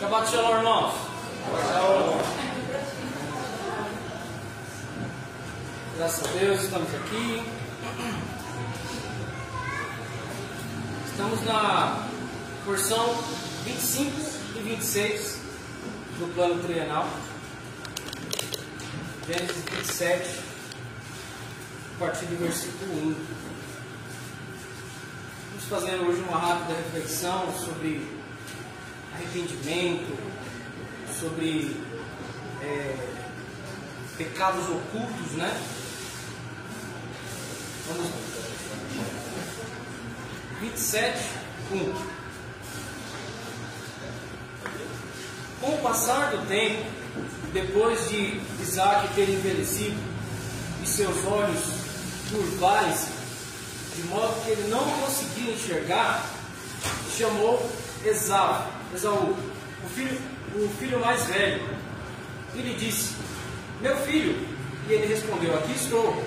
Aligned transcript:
Shabbat 0.00 0.30
Shalom, 0.30 0.56
irmãos. 0.56 0.94
Graças 5.98 6.24
a 6.24 6.38
Deus, 6.38 6.62
estamos 6.62 6.94
aqui. 6.94 7.42
Estamos 11.06 11.44
na 11.44 12.08
porção 12.64 13.14
25 13.66 14.10
e 14.56 14.62
26 14.70 15.38
do 16.18 16.34
plano 16.34 16.62
trienal. 16.62 17.06
Gênesis 19.26 19.64
27, 19.70 20.40
a 21.96 21.98
partir 21.98 22.24
do 22.24 22.38
versículo 22.38 22.90
1. 23.10 23.14
Vamos 25.50 25.64
fazer 25.68 25.96
hoje 25.96 26.22
uma 26.26 26.38
rápida 26.38 26.72
reflexão 26.72 27.52
sobre 27.52 28.19
arrependimento, 29.20 30.18
sobre 31.18 31.76
é, 32.62 32.96
pecados 34.16 34.64
ocultos, 34.68 35.32
né? 35.32 35.60
Vamos 37.88 38.10
lá. 38.10 38.16
27, 40.60 41.18
1. 41.72 41.94
Com 45.60 45.74
o 45.74 45.78
passar 45.82 46.30
do 46.30 46.46
tempo, 46.46 46.84
depois 47.52 48.08
de 48.08 48.40
Isaac 48.60 49.14
ter 49.14 49.28
envelhecido 49.28 49.98
e 50.82 50.86
seus 50.86 51.24
olhos 51.26 51.60
curvarem-se, 52.30 53.08
de 53.96 54.02
modo 54.04 54.44
que 54.44 54.50
ele 54.50 54.68
não 54.68 54.84
conseguia 55.00 55.52
enxergar, 55.52 56.24
chamou 57.16 57.70
Esaú, 58.04 58.79
Esaú 58.94 59.36
o, 59.84 59.88
filho, 59.88 60.18
o 60.54 60.68
filho 60.78 61.00
mais 61.00 61.24
velho, 61.24 61.62
e 62.54 62.62
lhe 62.62 62.74
disse: 62.74 63.14
Meu 63.80 63.96
filho. 63.98 64.48
E 64.88 64.92
ele 64.92 65.06
respondeu: 65.06 65.54
Aqui 65.56 65.72
estou. 65.72 66.24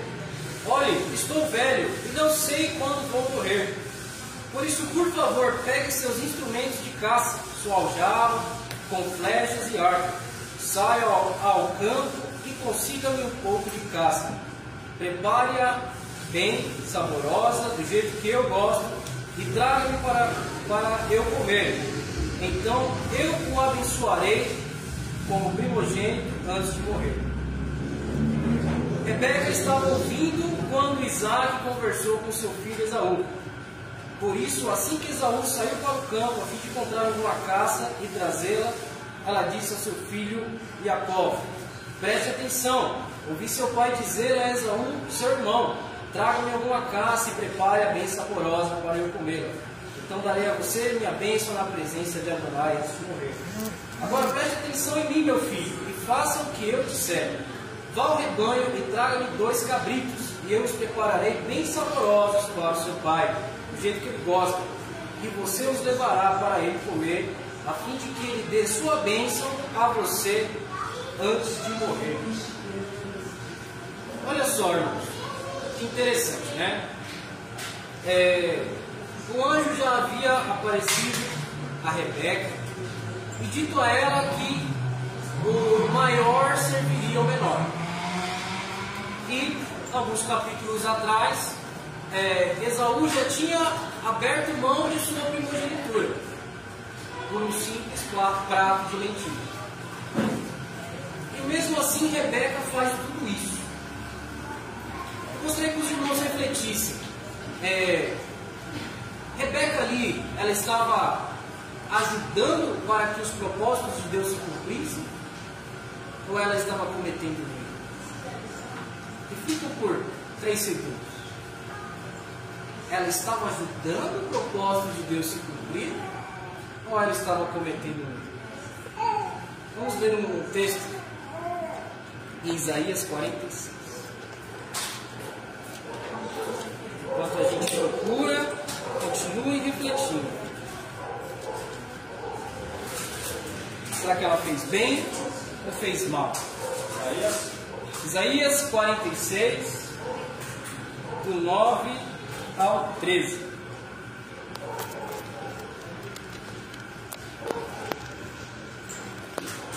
Olhe, 0.66 0.92
estou 1.12 1.46
velho 1.48 1.90
e 2.06 2.16
não 2.16 2.30
sei 2.30 2.74
quando 2.78 3.10
vou 3.10 3.30
morrer. 3.36 3.74
Por 4.50 4.64
isso, 4.64 4.82
por 4.94 5.10
favor, 5.12 5.52
pegue 5.64 5.92
seus 5.92 6.16
instrumentos 6.22 6.82
de 6.82 6.90
caça, 7.00 7.38
sua 7.62 7.74
aljava, 7.74 8.42
com 8.88 9.02
flechas 9.16 9.70
e 9.72 9.78
arco. 9.78 10.16
Saia 10.58 11.04
ao, 11.04 11.38
ao 11.42 11.68
campo 11.78 12.12
e 12.46 12.50
consiga-me 12.64 13.24
um 13.24 13.30
pouco 13.42 13.68
de 13.68 13.80
caça. 13.90 14.32
Prepare-a 14.96 15.80
bem, 16.30 16.70
saborosa, 16.86 17.68
do 17.70 17.86
jeito 17.86 18.20
que 18.22 18.28
eu 18.28 18.48
gosto, 18.48 18.84
e 19.36 19.44
traga-me 19.52 19.98
para, 19.98 20.32
para 20.66 21.14
eu 21.14 21.24
comer. 21.24 22.03
Então 22.44 22.90
eu 23.18 23.54
o 23.54 23.60
abençoarei 23.60 24.56
como 25.26 25.50
primogênito 25.52 26.28
antes 26.48 26.74
de 26.74 26.80
morrer. 26.82 27.18
Rebeca 29.06 29.50
estava 29.50 29.86
ouvindo 29.88 30.70
quando 30.70 31.04
Isaac 31.04 31.62
conversou 31.64 32.18
com 32.18 32.32
seu 32.32 32.50
filho 32.62 32.84
Esaú. 32.84 33.24
Por 34.20 34.36
isso, 34.36 34.70
assim 34.70 34.96
que 34.98 35.10
Esaú 35.10 35.42
saiu 35.44 35.76
para 35.76 35.94
o 35.94 36.02
campo 36.02 36.42
a 36.42 36.46
fim 36.46 36.56
de 36.56 36.68
encontrar 36.68 37.06
alguma 37.06 37.34
caça 37.46 37.90
e 38.02 38.06
trazê-la, 38.08 38.72
ela 39.26 39.42
disse 39.44 39.74
a 39.74 39.76
seu 39.76 39.94
filho 40.10 40.46
Jacó: 40.84 41.38
Preste 42.00 42.30
atenção, 42.30 43.02
ouvi 43.28 43.48
seu 43.48 43.68
pai 43.68 43.94
dizer 43.96 44.38
a 44.38 44.52
Esaú, 44.52 44.94
seu 45.10 45.30
irmão: 45.32 45.76
Traga-me 46.12 46.52
alguma 46.52 46.82
caça 46.82 47.30
e 47.30 47.34
prepare 47.34 47.82
a 47.82 47.92
bem 47.92 48.06
saborosa 48.06 48.74
para 48.76 48.96
eu 48.96 49.08
comê-la. 49.12 49.73
Então 50.04 50.20
darei 50.20 50.46
a 50.46 50.54
você 50.54 50.96
minha 50.98 51.12
bênção 51.12 51.54
na 51.54 51.64
presença 51.64 52.18
de 52.20 52.30
Adonai 52.30 52.76
antes 52.76 52.98
de 52.98 53.06
morrer. 53.06 53.34
Agora 54.02 54.26
preste 54.28 54.54
atenção 54.56 54.98
em 54.98 55.08
mim, 55.08 55.24
meu 55.24 55.40
filho, 55.40 55.78
e 55.88 56.06
faça 56.06 56.42
o 56.42 56.46
que 56.52 56.68
eu 56.68 56.82
disser. 56.84 57.40
Vá 57.94 58.04
ao 58.04 58.16
rebanho 58.16 58.76
e 58.76 58.90
traga-me 58.92 59.26
dois 59.38 59.64
cabritos, 59.64 60.26
e 60.46 60.52
eu 60.52 60.62
os 60.62 60.72
prepararei 60.72 61.40
bem 61.46 61.64
saborosos 61.64 62.50
para 62.50 62.72
o 62.72 62.84
seu 62.84 62.92
pai, 62.94 63.34
do 63.72 63.80
jeito 63.80 64.00
que 64.00 64.08
ele 64.08 64.22
gosta. 64.26 64.60
E 65.22 65.28
você 65.40 65.64
os 65.64 65.82
levará 65.84 66.32
para 66.32 66.58
ele 66.60 66.78
comer, 66.86 67.34
a 67.66 67.72
fim 67.72 67.96
de 67.96 68.08
que 68.08 68.26
ele 68.26 68.48
dê 68.50 68.66
sua 68.66 68.96
bênção 68.96 69.48
a 69.74 69.88
você 69.88 70.46
antes 71.20 71.64
de 71.64 71.70
morrer. 71.72 72.18
Olha 74.26 74.44
só, 74.44 74.74
irmãos, 74.74 75.04
que 75.78 75.84
interessante, 75.84 76.54
né? 76.56 76.90
É, 78.06 78.66
o 79.32 79.44
anjo 79.44 79.76
já 79.76 79.98
havia 79.98 80.32
aparecido 80.32 81.18
a 81.84 81.90
Rebeca 81.90 82.52
e 83.40 83.44
dito 83.46 83.80
a 83.80 83.88
ela 83.88 84.28
que 84.34 84.74
o 85.46 85.92
maior 85.92 86.56
serviria 86.56 87.18
ao 87.18 87.24
menor. 87.24 87.60
E 89.28 89.56
alguns 89.92 90.22
capítulos 90.22 90.84
atrás, 90.84 91.54
é, 92.12 92.56
Esaú 92.66 93.08
já 93.08 93.24
tinha 93.24 93.60
aberto 94.04 94.56
mão 94.60 94.88
de 94.88 94.98
sua 95.00 95.20
primogenitura 95.30 96.14
por 97.30 97.42
um 97.42 97.52
simples 97.52 98.00
prato 98.48 98.90
de 98.90 98.96
lentilha. 98.96 99.54
E 101.36 101.46
mesmo 101.46 101.80
assim, 101.80 102.08
Rebeca 102.10 102.60
faz 102.72 102.90
tudo 102.90 103.28
isso. 103.28 103.58
Eu 105.34 105.42
gostaria 105.42 105.72
que 105.72 105.80
os 105.80 105.90
irmãos 105.90 106.20
refletissem. 106.20 106.96
É, 107.62 108.16
Rebeca 109.36 109.82
ali, 109.82 110.24
ela 110.38 110.50
estava 110.50 111.30
ajudando 111.90 112.86
para 112.86 113.08
que 113.14 113.20
os 113.20 113.30
propósitos 113.30 114.02
de 114.02 114.08
Deus 114.08 114.28
se 114.28 114.36
cumprissem? 114.36 115.04
Ou 116.28 116.38
ela 116.38 116.56
estava 116.56 116.86
cometendo 116.86 117.38
erro? 117.38 117.64
Reflitam 119.30 119.70
por 119.80 120.02
três 120.40 120.60
segundos. 120.60 121.14
Ela 122.90 123.08
estava 123.08 123.46
ajudando 123.46 124.24
o 124.24 124.28
propósito 124.28 124.94
de 124.94 125.02
Deus 125.14 125.26
se 125.26 125.38
cumprir? 125.38 125.92
Ou 126.90 127.00
ela 127.00 127.12
estava 127.12 127.46
cometendo 127.46 128.00
erro? 128.00 129.32
Vamos 129.76 129.94
ver 129.94 130.14
um 130.14 130.48
texto 130.52 131.02
em 132.44 132.54
Isaías 132.54 133.04
46. 133.04 133.83
Será 144.04 144.16
que 144.16 144.24
ela 144.26 144.36
fez 144.36 144.64
bem 144.64 145.02
ou 145.64 145.72
fez 145.80 146.06
mal? 146.10 146.30
Isaías 148.04 148.68
46, 148.68 149.88
do 151.24 151.40
9 151.40 151.90
ao 152.58 152.92
13. 153.00 153.40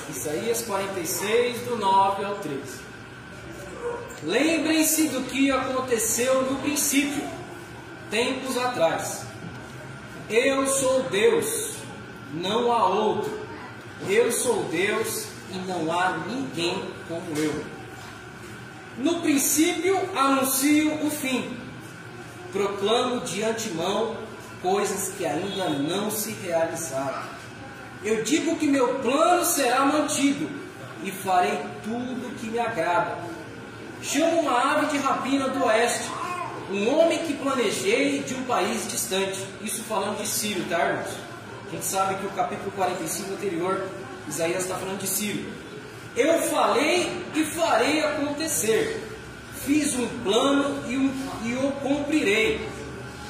Isaías 0.10 0.62
46, 0.64 1.62
do 1.62 1.78
9 1.78 2.26
ao 2.26 2.36
13. 2.40 2.62
Lembrem-se 4.24 5.08
do 5.08 5.22
que 5.24 5.50
aconteceu 5.52 6.42
no 6.42 6.60
princípio, 6.60 7.24
tempos 8.12 8.58
atrás. 8.58 9.26
Eu 10.30 10.68
sou 10.68 11.04
Deus, 11.04 11.76
não 12.34 12.74
há 12.74 12.88
outro. 12.90 13.37
Eu 14.08 14.32
sou 14.32 14.64
Deus 14.66 15.28
e 15.52 15.58
não 15.68 15.92
há 15.92 16.18
ninguém 16.28 16.84
como 17.08 17.38
eu. 17.38 17.64
No 18.98 19.22
princípio 19.22 19.98
anuncio 20.16 21.06
o 21.06 21.10
fim, 21.10 21.58
proclamo 22.52 23.22
de 23.22 23.44
antemão 23.44 24.16
coisas 24.62 25.14
que 25.18 25.26
ainda 25.26 25.70
não 25.70 26.10
se 26.10 26.32
realizaram. 26.32 27.24
Eu 28.04 28.24
digo 28.24 28.56
que 28.58 28.68
meu 28.68 29.00
plano 29.00 29.44
será 29.44 29.86
mantido 29.86 30.50
e 31.04 31.12
farei 31.12 31.60
tudo 31.84 32.36
que 32.40 32.48
me 32.48 32.60
agrada. 32.60 33.18
Chamo 34.02 34.42
uma 34.42 34.74
ave 34.74 34.88
de 34.88 34.98
rapina 34.98 35.50
do 35.50 35.66
oeste, 35.66 36.10
um 36.72 36.98
homem 36.98 37.20
que 37.20 37.34
planejei 37.34 38.20
de 38.20 38.36
um 38.36 38.44
país 38.44 38.88
distante. 38.88 39.46
Isso 39.62 39.84
falando 39.84 40.18
de 40.22 40.28
Sírio, 40.28 40.66
tá, 40.70 40.80
irmãos? 40.80 41.27
A 41.68 41.70
gente 41.70 41.86
sabe 41.86 42.16
que 42.16 42.26
o 42.26 42.30
capítulo 42.30 42.72
45 42.72 43.34
anterior, 43.34 43.90
Isaías 44.26 44.64
está 44.64 44.76
falando 44.76 45.00
de 45.00 45.08
Sírio. 45.08 45.52
Eu 46.16 46.42
falei 46.44 47.12
e 47.36 47.44
farei 47.44 48.04
acontecer. 48.06 49.04
Fiz 49.66 49.94
um 49.96 50.08
plano 50.24 50.82
e, 50.88 50.96
e 51.46 51.56
o 51.56 51.72
cumprirei. 51.82 52.66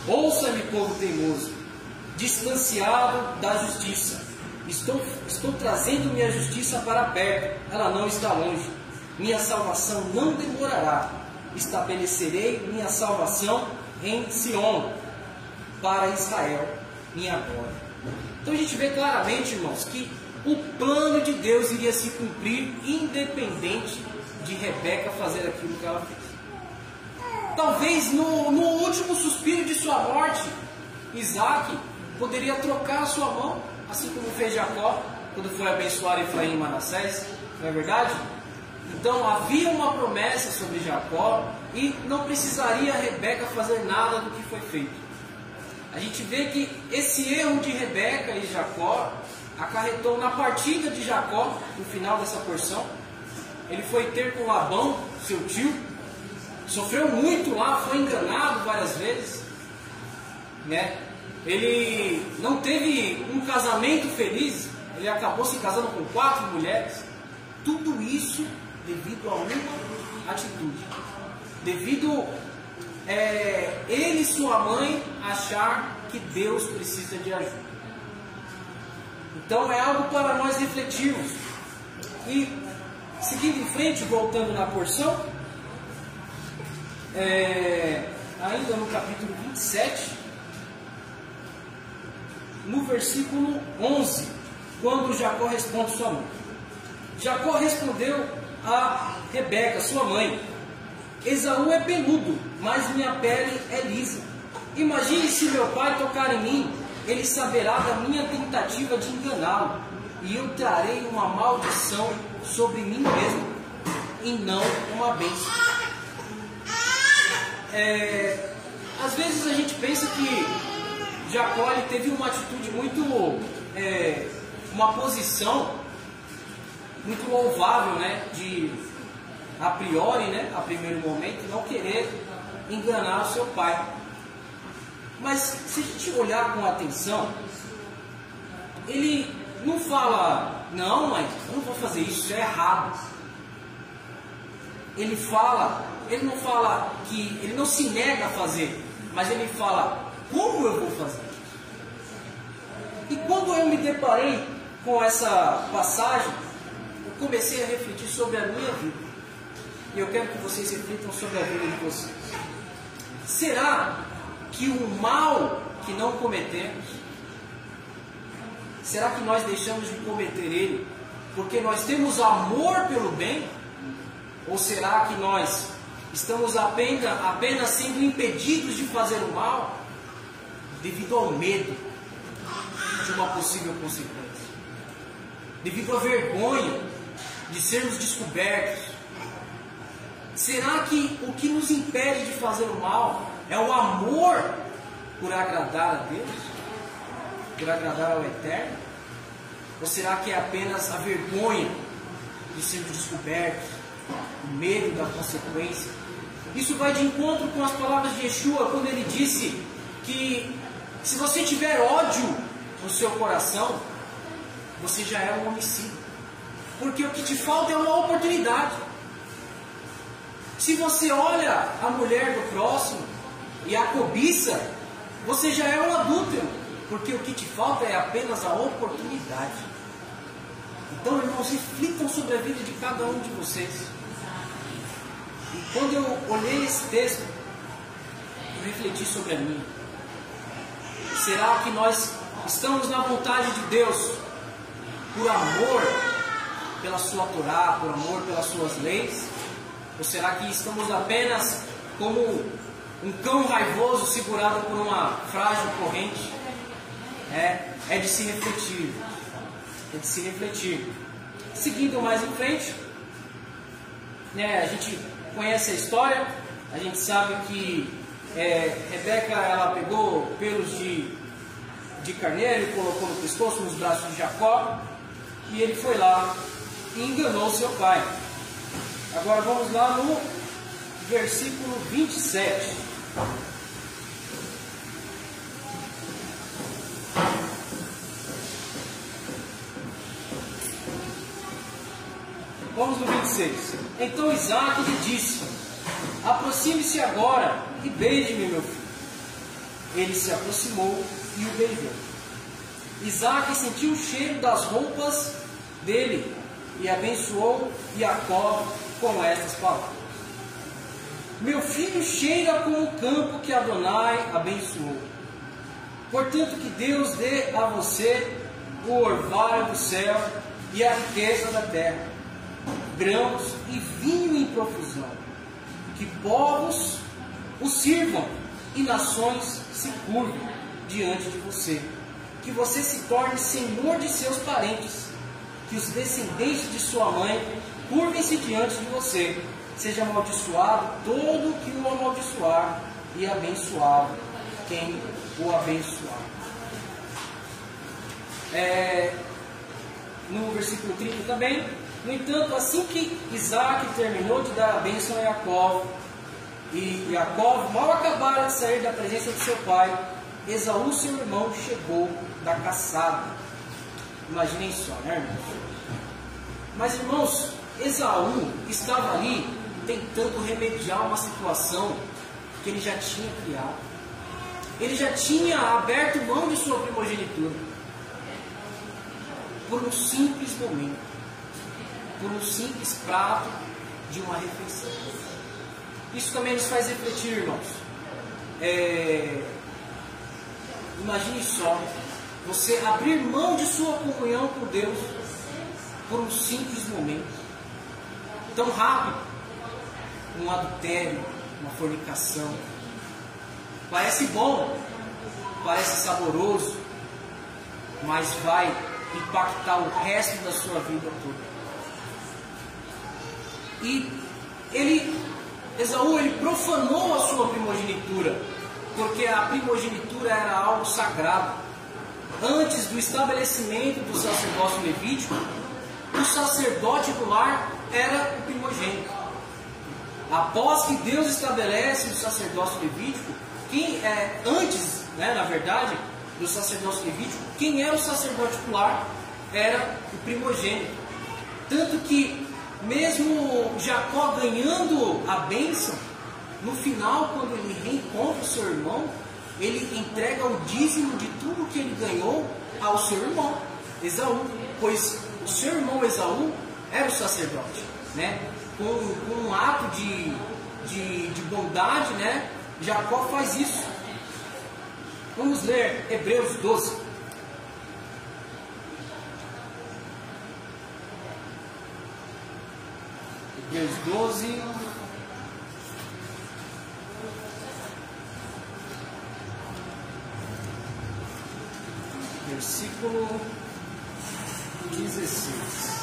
Ouça-me, 0.08 0.62
povo 0.64 0.94
teimoso, 1.00 1.52
distanciado 2.16 3.42
da 3.42 3.58
justiça. 3.58 4.22
Estou, 4.68 5.02
estou 5.28 5.52
trazendo 5.54 6.14
minha 6.14 6.32
justiça 6.32 6.80
para 6.86 7.06
perto, 7.06 7.60
ela 7.72 7.90
não 7.90 8.06
está 8.06 8.34
longe. 8.34 8.70
Minha 9.18 9.40
salvação 9.40 10.02
não 10.14 10.34
demorará. 10.34 11.12
Estabelecerei 11.56 12.60
minha 12.72 12.88
salvação 12.88 13.68
em 14.04 14.30
Sion, 14.30 14.92
para 15.82 16.10
Israel, 16.10 16.68
minha 17.16 17.38
glória. 17.38 17.87
Então 18.42 18.54
a 18.54 18.58
gente 18.58 18.76
vê 18.76 18.90
claramente, 18.90 19.56
irmãos, 19.56 19.84
que 19.86 20.10
o 20.46 20.56
plano 20.78 21.22
de 21.22 21.34
Deus 21.34 21.72
iria 21.72 21.92
se 21.92 22.10
cumprir 22.12 22.74
independente 22.86 24.02
de 24.46 24.54
Rebeca 24.54 25.12
fazer 25.12 25.48
aquilo 25.48 25.78
que 25.78 25.86
ela 25.86 26.02
fez. 26.02 26.28
Talvez 27.56 28.14
no, 28.14 28.52
no 28.52 28.62
último 28.62 29.16
suspiro 29.16 29.66
de 29.66 29.74
sua 29.76 30.00
morte, 30.00 30.48
Isaac 31.14 31.78
poderia 32.20 32.56
trocar 32.56 33.04
a 33.04 33.06
sua 33.06 33.32
mão, 33.32 33.62
assim 33.90 34.10
como 34.10 34.30
fez 34.32 34.54
Jacó 34.54 35.04
quando 35.34 35.56
foi 35.56 35.68
abençoar 35.68 36.20
Efraim 36.20 36.54
e 36.54 36.58
Manassés, 36.58 37.28
não 37.62 37.70
é 37.70 37.72
verdade? 37.72 38.12
Então 38.96 39.28
havia 39.30 39.70
uma 39.70 39.94
promessa 39.94 40.50
sobre 40.50 40.80
Jacó 40.80 41.48
e 41.76 41.94
não 42.08 42.24
precisaria 42.24 42.92
Rebeca 42.94 43.46
fazer 43.48 43.86
nada 43.86 44.22
do 44.22 44.32
que 44.32 44.42
foi 44.44 44.60
feito. 44.62 45.07
A 45.98 46.00
gente 46.00 46.22
vê 46.22 46.46
que 46.46 46.70
esse 46.92 47.34
erro 47.34 47.60
de 47.60 47.72
Rebeca 47.72 48.32
e 48.34 48.46
Jacó 48.54 49.12
acarretou 49.58 50.20
na 50.20 50.30
partida 50.30 50.92
de 50.92 51.04
Jacó, 51.04 51.60
no 51.76 51.84
final 51.86 52.20
dessa 52.20 52.38
porção. 52.42 52.86
Ele 53.68 53.82
foi 53.82 54.12
ter 54.12 54.34
com 54.34 54.46
Labão, 54.46 55.00
seu 55.26 55.44
tio, 55.48 55.74
sofreu 56.68 57.10
muito 57.10 57.56
lá, 57.56 57.78
foi 57.78 57.98
enganado 57.98 58.64
várias 58.64 58.96
vezes, 58.98 59.42
né? 60.68 61.00
Ele 61.48 62.24
não 62.38 62.58
teve 62.58 63.26
um 63.34 63.42
casamento 63.42 64.08
feliz, 64.16 64.70
ele 64.98 65.10
acabou 65.10 65.46
se 65.46 65.58
casando 65.58 65.88
com 65.88 66.06
quatro 66.14 66.46
mulheres. 66.52 67.04
Tudo 67.66 68.00
isso 68.04 68.46
devido 68.86 69.28
a 69.32 69.34
uma 69.34 70.32
atitude, 70.32 70.86
devido 71.64 72.24
é, 73.08 73.86
ele 73.88 74.22
e 74.22 74.26
sua 74.26 74.60
mãe 74.60 75.04
achar 75.24 75.96
que 76.12 76.20
Deus 76.20 76.66
precisa 76.66 77.18
de 77.18 77.34
ajuda. 77.34 77.68
Então 79.36 79.72
é 79.72 79.80
algo 79.80 80.10
para 80.10 80.36
nós 80.36 80.58
refletirmos. 80.58 81.32
E 82.28 82.52
seguindo 83.22 83.62
em 83.62 83.66
frente, 83.68 84.04
voltando 84.04 84.54
na 84.54 84.68
porção, 84.68 85.18
é, 87.16 88.10
ainda 88.42 88.76
no 88.76 88.86
capítulo 88.88 89.34
27, 89.48 90.12
no 92.66 92.84
versículo 92.84 93.62
11, 93.80 94.28
quando 94.82 95.18
Jacó 95.18 95.48
responde 95.48 95.92
sua 95.92 96.12
mãe. 96.12 96.26
Jacó 97.20 97.54
respondeu 97.54 98.26
a 98.66 99.16
Rebeca, 99.34 99.80
sua 99.80 100.04
mãe: 100.04 100.40
Esaú 101.26 101.72
é 101.72 101.80
peludo, 101.80 102.38
mas 102.62 102.96
minha 102.96 103.14
pele 103.16 103.60
é 103.72 103.82
lisa. 103.82 104.22
Imagine 104.76 105.28
se 105.28 105.46
meu 105.46 105.68
pai 105.68 105.98
tocar 105.98 106.34
em 106.36 106.42
mim, 106.42 106.74
ele 107.08 107.26
saberá 107.26 107.80
da 107.80 107.96
minha 107.96 108.28
tentativa 108.28 108.98
de 108.98 109.08
enganá-lo, 109.10 109.82
e 110.22 110.36
eu 110.36 110.50
trarei 110.56 111.08
uma 111.12 111.28
maldição 111.30 112.10
sobre 112.44 112.82
mim 112.82 113.00
mesmo, 113.00 113.48
e 114.24 114.32
não 114.34 114.62
uma 114.94 115.14
bênção. 115.14 115.52
É, 117.74 118.50
às 119.04 119.14
vezes 119.14 119.48
a 119.48 119.54
gente 119.54 119.74
pensa 119.76 120.08
que 120.08 120.48
Jacó 121.32 121.72
teve 121.90 122.10
uma 122.10 122.28
atitude 122.28 122.72
muito, 122.72 123.40
é, 123.76 124.28
uma 124.74 124.94
posição 124.94 125.76
muito 127.06 127.30
louvável, 127.30 127.94
né, 127.94 128.24
de 128.34 128.72
a 129.60 129.72
priori, 129.72 130.28
né, 130.28 130.52
a 130.56 130.62
primeiro 130.62 131.00
momento, 131.00 131.50
não 131.50 131.64
querer 131.64 132.10
enganar 132.70 133.24
o 133.24 133.34
seu 133.34 133.46
pai. 133.48 133.86
Mas 135.20 135.40
se 135.40 135.80
a 135.80 135.84
gente 135.84 136.12
olhar 136.20 136.54
com 136.54 136.66
atenção, 136.66 137.30
ele 138.88 139.34
não 139.66 139.80
fala, 139.80 140.66
não, 140.72 141.08
mas 141.08 141.28
eu 141.48 141.56
não 141.56 141.62
vou 141.62 141.76
fazer 141.76 142.02
isso, 142.02 142.20
isso 142.20 142.34
é 142.34 142.40
errado. 142.40 143.00
Ele 144.96 145.16
fala, 145.16 145.86
ele 146.10 146.26
não 146.26 146.38
fala 146.38 146.92
que, 147.06 147.40
ele 147.42 147.54
não 147.54 147.66
se 147.66 147.90
nega 147.90 148.26
a 148.26 148.30
fazer, 148.30 148.84
mas 149.14 149.30
ele 149.32 149.48
fala, 149.48 150.12
como 150.32 150.68
eu 150.68 150.80
vou 150.80 150.92
fazer? 150.92 151.22
E 153.10 153.16
quando 153.16 153.54
eu 153.54 153.68
me 153.68 153.78
deparei 153.78 154.48
com 154.84 155.04
essa 155.04 155.68
passagem, 155.72 156.32
eu 157.06 157.12
comecei 157.20 157.64
a 157.64 157.68
refletir 157.68 158.08
sobre 158.08 158.38
a 158.38 158.48
minha 158.48 158.72
vida. 158.74 159.07
E 159.98 160.00
eu 160.00 160.08
quero 160.10 160.28
que 160.28 160.38
vocês 160.38 160.70
reflitam 160.70 161.12
sobre 161.12 161.40
a 161.40 161.42
vida 161.42 161.66
de 161.66 161.84
vocês. 161.84 162.14
Será 163.26 164.06
que 164.52 164.68
o 164.68 164.88
mal 165.02 165.60
que 165.88 165.92
não 165.94 166.12
cometemos, 166.12 166.86
será 168.84 169.10
que 169.10 169.22
nós 169.22 169.44
deixamos 169.46 169.90
de 169.90 169.96
cometer 170.02 170.46
ele 170.46 170.88
porque 171.36 171.60
nós 171.62 171.84
temos 171.86 172.20
amor 172.20 172.76
pelo 172.90 173.12
bem? 173.14 173.50
Ou 174.48 174.56
será 174.56 175.08
que 175.08 175.16
nós 175.16 175.70
estamos 176.14 176.56
apenas, 176.56 177.20
apenas 177.26 177.68
sendo 177.72 178.00
impedidos 178.00 178.76
de 178.76 178.84
fazer 178.84 179.18
o 179.18 179.34
mal 179.34 179.80
devido 180.84 181.18
ao 181.18 181.32
medo 181.32 181.76
de 183.04 183.12
uma 183.14 183.30
possível 183.30 183.74
consequência? 183.82 184.46
Devido 185.64 185.98
à 185.98 186.00
vergonha 186.00 186.82
de 187.50 187.60
sermos 187.60 187.98
descobertos? 187.98 188.87
Será 190.38 190.84
que 190.84 191.20
o 191.24 191.34
que 191.34 191.50
nos 191.50 191.72
impede 191.72 192.28
de 192.28 192.34
fazer 192.34 192.66
o 192.66 192.80
mal 192.80 193.32
é 193.50 193.58
o 193.58 193.74
amor 193.74 194.54
por 195.20 195.34
agradar 195.34 195.96
a 195.96 195.98
Deus? 196.12 196.30
Por 197.58 197.68
agradar 197.68 198.12
ao 198.12 198.24
Eterno? 198.24 198.78
Ou 199.82 199.88
será 199.88 200.18
que 200.18 200.32
é 200.32 200.38
apenas 200.38 200.92
a 200.92 200.98
vergonha 200.98 201.72
de 202.56 202.62
sermos 202.62 202.92
descobertos? 202.92 203.68
O 204.44 204.54
medo 204.54 204.96
da 204.96 205.06
consequência? 205.06 205.92
Isso 206.56 206.76
vai 206.76 206.94
de 206.94 207.04
encontro 207.04 207.48
com 207.48 207.64
as 207.64 207.72
palavras 207.72 208.16
de 208.16 208.28
Yeshua 208.28 208.70
quando 208.70 208.88
ele 208.88 209.06
disse 209.10 209.60
que 210.04 210.56
se 211.04 211.16
você 211.16 211.42
tiver 211.42 211.80
ódio 211.80 212.38
no 212.84 212.90
seu 212.92 213.10
coração, 213.12 213.80
você 214.84 215.04
já 215.04 215.20
é 215.20 215.34
um 215.34 215.48
homicídio. 215.48 215.98
Porque 216.80 217.04
o 217.04 217.10
que 217.10 217.24
te 217.24 217.36
falta 217.36 217.72
é 217.72 217.76
uma 217.76 218.06
oportunidade. 218.06 218.87
Se 220.58 220.76
você 220.76 221.12
olha 221.12 221.70
a 221.82 221.90
mulher 221.90 222.34
do 222.34 222.50
próximo, 222.52 223.18
e 223.68 223.76
a 223.76 223.86
cobiça, 223.88 224.60
você 225.26 225.52
já 225.52 225.66
é 225.66 225.82
um 225.82 225.94
adúltero, 225.94 226.48
porque 226.90 227.14
o 227.14 227.20
que 227.20 227.34
te 227.34 227.46
falta 227.46 227.86
é 227.86 227.96
apenas 227.96 228.46
a 228.46 228.54
oportunidade. 228.54 229.66
Então, 230.94 231.18
irmãos, 231.18 231.50
reflitam 231.50 232.08
sobre 232.08 232.38
a 232.38 232.42
vida 232.42 232.64
de 232.64 232.72
cada 232.74 233.04
um 233.04 233.20
de 233.20 233.30
vocês. 233.32 233.70
E 235.54 235.64
quando 235.74 235.94
eu 235.94 236.18
olhei 236.30 236.64
esse 236.64 236.84
texto, 236.86 237.24
eu 238.58 238.66
refleti 238.66 239.06
sobre 239.06 239.36
a 239.36 239.38
minha. 239.38 239.66
Será 241.26 241.60
que 241.64 241.72
nós 241.72 242.12
estamos 242.48 242.90
na 242.90 243.00
vontade 243.00 243.52
de 243.52 243.62
Deus 243.68 244.12
por 245.14 245.30
amor 245.30 245.82
pela 246.82 246.98
sua 246.98 247.26
Torá, 247.28 247.80
por 247.82 247.90
amor 247.94 248.22
pelas 248.22 248.46
suas 248.46 248.82
leis? 248.82 249.28
Ou 249.98 250.04
será 250.04 250.36
que 250.36 250.50
estamos 250.50 250.90
apenas 250.92 251.66
como 251.98 252.46
um 253.04 253.12
cão 253.24 253.46
raivoso 253.46 254.06
segurado 254.08 254.62
por 254.62 254.80
uma 254.80 255.12
frágil 255.32 255.70
corrente. 255.80 256.34
É, 257.34 257.74
é 257.90 258.00
de 258.00 258.08
se 258.08 258.24
refletir. 258.24 258.94
É 259.94 259.98
de 259.98 260.08
se 260.08 260.22
refletir. 260.22 260.92
Seguindo 261.54 262.02
mais 262.02 262.24
em 262.24 262.32
frente, 262.32 262.74
né, 264.34 264.64
a 264.64 264.68
gente 264.68 264.98
conhece 265.36 265.72
a 265.72 265.74
história, 265.74 266.28
a 266.74 266.78
gente 266.78 266.98
sabe 266.98 267.36
que 267.48 267.90
é, 268.36 268.78
Rebeca 268.92 269.34
ela 269.34 269.72
pegou 269.72 270.26
pelos 270.40 270.70
de, 270.78 271.12
de 272.04 272.14
carneiro 272.14 272.64
e 272.64 272.74
colocou 272.74 273.10
no 273.10 273.16
pescoço, 273.16 273.62
nos 273.62 273.74
braços 273.76 274.10
de 274.12 274.18
Jacó, 274.18 274.80
e 275.52 275.62
ele 275.62 275.76
foi 275.76 275.98
lá 275.98 276.36
e 276.96 277.04
enganou 277.04 277.50
seu 277.50 277.70
pai. 277.72 278.04
Agora 279.20 279.42
vamos 279.42 279.72
lá 279.74 279.98
no 279.98 280.22
versículo 281.10 281.76
27. 281.90 282.76
Vamos 292.76 293.00
no 293.00 293.08
26. 293.08 293.52
Então 294.00 294.32
Isaac 294.32 294.82
lhe 294.82 294.98
disse: 294.98 295.40
Aproxime-se 296.24 297.00
agora 297.00 297.64
e 297.84 297.90
beije-me, 297.90 298.50
meu 298.50 298.62
filho. 298.62 298.88
Ele 299.96 300.14
se 300.14 300.32
aproximou 300.32 301.04
e 301.38 301.44
o 301.44 301.50
beijou. 301.58 301.92
Isaac 303.02 303.56
sentiu 303.56 303.94
o 303.94 303.98
cheiro 303.98 304.40
das 304.40 304.66
roupas 304.66 305.34
dele 305.84 306.36
e 306.80 306.88
abençoou 306.88 307.72
Jacó 307.98 308.68
com 309.00 309.24
estas 309.24 309.56
palavras. 309.56 309.98
Meu 311.42 311.62
filho 311.62 312.04
cheira 312.04 312.62
como 312.62 312.84
o 312.84 312.92
campo 312.94 313.40
que 313.40 313.54
Adonai 313.54 314.30
abençoou. 314.34 314.98
Portanto, 316.12 316.58
que 316.60 316.70
Deus 316.70 317.16
dê 317.16 317.56
a 317.56 317.66
você 317.68 318.40
o 318.88 318.94
orvalho 318.94 319.66
do 319.66 319.78
céu 319.78 320.16
e 320.74 320.84
a 320.84 320.94
riqueza 320.94 321.52
da 321.52 321.62
terra, 321.64 322.08
grãos 322.98 323.54
e 323.70 323.80
vinho 324.02 324.38
em 324.38 324.46
profusão, 324.48 325.10
que 325.98 326.06
povos 326.24 326.98
o 327.60 327.68
sirvam 327.68 328.26
e 328.76 328.84
nações 328.84 329.62
se 329.74 329.90
curvem 330.06 330.50
diante 330.88 331.30
de 331.30 331.38
você, 331.40 331.82
que 332.44 332.52
você 332.52 332.82
se 332.82 333.02
torne 333.08 333.38
senhor 333.38 334.00
de 334.00 334.10
seus 334.10 334.38
parentes, 334.38 335.08
que 335.70 335.76
os 335.76 335.90
descendentes 335.90 336.72
de 336.72 336.80
sua 336.80 337.12
mãe 337.12 337.62
curvem-se 337.90 338.38
diante 338.38 338.76
de 338.76 338.86
você, 338.86 339.42
seja 339.78 340.04
amaldiçoado 340.04 340.88
todo 341.06 341.64
que 341.64 341.72
o 341.72 341.88
amaldiçoar 341.88 342.82
e 343.16 343.26
abençoado 343.26 344.14
quem 344.68 345.02
o 345.40 345.56
abençoar. 345.56 346.20
É, 348.54 349.14
no 350.30 350.52
versículo 350.52 350.94
30 350.98 351.24
também, 351.26 351.66
no 352.06 352.14
entanto, 352.14 352.56
assim 352.56 352.86
que 352.86 353.20
Isaac 353.34 353.86
terminou 353.96 354.42
de 354.44 354.52
dar 354.52 354.78
a 354.78 354.80
bênção 354.80 355.18
a 355.18 355.22
Jacó, 355.22 355.86
e 356.74 357.08
Jacó 357.12 357.70
mal 357.74 357.92
acabara 357.94 358.48
de 358.48 358.54
sair 358.54 358.82
da 358.82 358.92
presença 358.92 359.32
de 359.32 359.40
seu 359.40 359.56
pai, 359.58 359.94
Esaú, 360.48 360.94
seu 360.94 361.18
irmão, 361.18 361.52
chegou 361.54 362.10
da 362.44 362.56
caçada. 362.56 363.24
Imaginem 364.30 364.72
só, 364.72 364.94
né, 365.04 365.16
irmãos? 365.16 365.68
Mas, 366.78 366.96
irmãos, 366.96 367.52
Esaú 367.80 368.52
estava 368.70 369.18
ali 369.18 369.48
tentando 369.86 370.44
remediar 370.46 371.06
uma 371.06 371.18
situação 371.18 371.96
que 372.64 372.70
ele 372.70 372.82
já 372.82 372.98
tinha 372.98 373.32
criado. 373.44 373.76
Ele 374.80 374.96
já 374.96 375.12
tinha 375.14 375.58
aberto 375.60 376.24
mão 376.26 376.50
de 376.50 376.58
sua 376.58 376.80
primogenitura 376.80 377.56
por 379.70 379.84
um 379.84 379.92
simples 379.92 380.58
momento, 380.60 381.00
por 382.22 382.32
um 382.32 382.42
simples 382.42 383.00
prato 383.06 383.50
de 384.12 384.22
uma 384.22 384.36
refeição. 384.36 384.92
Isso 386.14 386.34
também 386.34 386.54
nos 386.54 386.68
faz 386.68 386.88
refletir, 386.88 387.40
irmãos. 387.40 387.68
É... 388.62 389.44
Imagine 391.02 391.44
só, 391.44 391.80
você 392.48 392.78
abrir 392.86 393.18
mão 393.18 393.56
de 393.56 393.66
sua 393.66 393.98
comunhão 393.98 394.48
com 394.48 394.66
Deus 394.68 394.98
por 396.10 396.22
um 396.22 396.32
simples 396.32 396.88
momento, 396.90 397.47
tão 398.58 398.72
rápido, 398.72 399.18
um 400.42 400.50
adultério, 400.50 401.24
uma 401.62 401.70
fornicação. 401.78 402.52
Parece 403.92 404.26
bom, 404.28 404.76
parece 405.64 406.04
saboroso, 406.04 406.76
mas 408.04 408.28
vai 408.44 408.76
impactar 409.16 409.78
o 409.78 409.90
resto 410.04 410.44
da 410.44 410.52
sua 410.52 410.80
vida 410.80 411.08
toda. 411.24 411.48
E 413.84 414.12
ele, 414.74 415.24
Esaú, 415.78 416.18
ele 416.18 416.40
profanou 416.40 417.14
a 417.14 417.20
sua 417.28 417.50
primogenitura, 417.50 418.42
porque 418.96 419.28
a 419.28 419.42
primogenitura 419.44 420.32
era 420.32 420.58
algo 420.58 420.84
sagrado. 420.84 421.54
Antes 422.42 422.88
do 422.88 422.98
estabelecimento 422.98 424.00
do 424.12 424.18
sacerdócio 424.18 424.82
levítico, 424.82 425.36
o 426.16 426.26
sacerdote 426.26 427.12
do 427.12 427.30
lar 427.30 427.77
era 427.92 428.36
o 428.38 428.42
primogênito. 428.44 429.10
Após 430.32 430.86
que 430.88 430.96
Deus 431.10 431.28
estabelece 431.28 432.10
o 432.10 432.16
sacerdócio 432.16 432.80
levítico, 432.82 433.32
quem 433.72 433.98
é 434.04 434.42
antes, 434.46 435.04
né, 435.18 435.34
na 435.34 435.44
verdade, 435.44 435.98
do 436.40 436.48
sacerdócio 436.48 437.06
levítico, 437.06 437.44
quem 437.58 437.82
era 437.84 437.96
o 437.96 438.00
sacerdote 438.00 438.58
titular 438.58 439.08
era 439.54 439.98
o 440.14 440.18
primogênito. 440.18 440.92
Tanto 441.70 441.98
que, 442.00 442.46
mesmo 442.84 443.72
Jacó 443.80 444.34
ganhando 444.40 445.24
a 445.28 445.40
bênção, 445.40 445.96
no 446.64 446.76
final, 446.76 447.30
quando 447.34 447.54
ele 447.54 447.76
reencontra 447.84 448.42
o 448.42 448.46
seu 448.46 448.70
irmão, 448.70 449.06
ele 449.60 449.98
entrega 449.98 450.46
o 450.46 450.60
dízimo 450.62 451.18
de 451.18 451.28
tudo 451.40 451.68
que 451.72 451.80
ele 451.80 451.96
ganhou 452.00 452.46
ao 452.82 452.98
seu 452.98 453.18
irmão, 453.18 453.58
Esaú, 454.04 454.46
pois 454.80 455.20
o 455.44 455.48
seu 455.48 455.76
irmão 455.76 456.04
Esaú 456.04 456.52
era 456.92 457.08
o 457.08 457.12
sacerdote, 457.12 457.84
né? 458.16 458.40
Com, 458.78 458.84
um 458.84 459.54
ato 459.54 459.96
de, 459.96 460.34
de, 460.88 461.28
de 461.28 461.42
bondade, 461.44 462.14
né? 462.14 462.50
Jacó 462.82 463.28
faz 463.30 463.56
isso. 463.56 463.86
Vamos 465.36 465.64
ler 465.64 466.06
Hebreus 466.10 466.56
12. 466.58 466.98
Hebreus 473.72 473.92
12. 474.06 474.64
Versículo 482.50 483.42
16. 484.92 485.97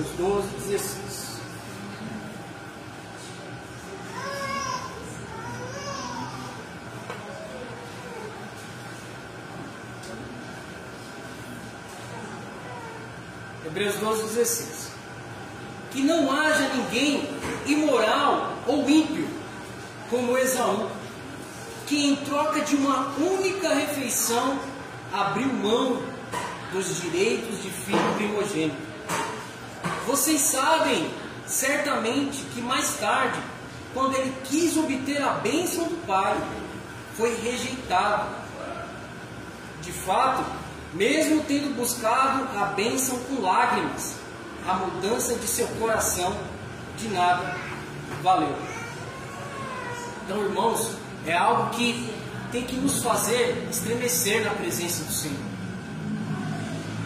Hebreus 0.00 0.16
12, 0.16 0.48
16. 0.66 1.40
Hebreus 13.66 13.94
12, 13.96 14.22
16. 14.22 14.90
Que 15.90 16.02
não 16.02 16.32
haja 16.32 16.68
ninguém 16.68 17.28
imoral 17.66 18.54
ou 18.66 18.88
ímpio 18.88 19.28
como 20.08 20.38
Esaú, 20.38 20.88
que 21.86 22.06
em 22.06 22.16
troca 22.16 22.62
de 22.62 22.74
uma 22.74 23.08
única 23.18 23.74
refeição 23.74 24.58
abriu 25.12 25.48
mão 25.48 26.02
dos 26.72 27.02
direitos 27.02 27.62
de 27.62 27.70
filho 27.70 28.14
primogênito. 28.16 28.90
Vocês 30.10 30.40
sabem 30.40 31.08
certamente 31.46 32.38
que 32.52 32.60
mais 32.60 32.96
tarde, 32.96 33.38
quando 33.94 34.16
ele 34.16 34.34
quis 34.42 34.76
obter 34.76 35.22
a 35.22 35.34
bênção 35.34 35.84
do 35.84 36.04
pai, 36.04 36.36
foi 37.16 37.32
rejeitado. 37.36 38.28
De 39.80 39.92
fato, 39.92 40.44
mesmo 40.92 41.44
tendo 41.44 41.76
buscado 41.76 42.58
a 42.58 42.66
bênção 42.66 43.20
com 43.20 43.40
lágrimas, 43.40 44.16
a 44.66 44.74
mudança 44.74 45.36
de 45.36 45.46
seu 45.46 45.68
coração 45.78 46.36
de 46.98 47.06
nada 47.06 47.56
valeu. 48.20 48.56
Então, 50.24 50.42
irmãos, 50.42 50.90
é 51.24 51.36
algo 51.36 51.70
que 51.70 52.12
tem 52.50 52.64
que 52.64 52.74
nos 52.74 53.00
fazer 53.00 53.68
estremecer 53.70 54.42
na 54.42 54.50
presença 54.50 55.04
do 55.04 55.12
Senhor. 55.12 55.38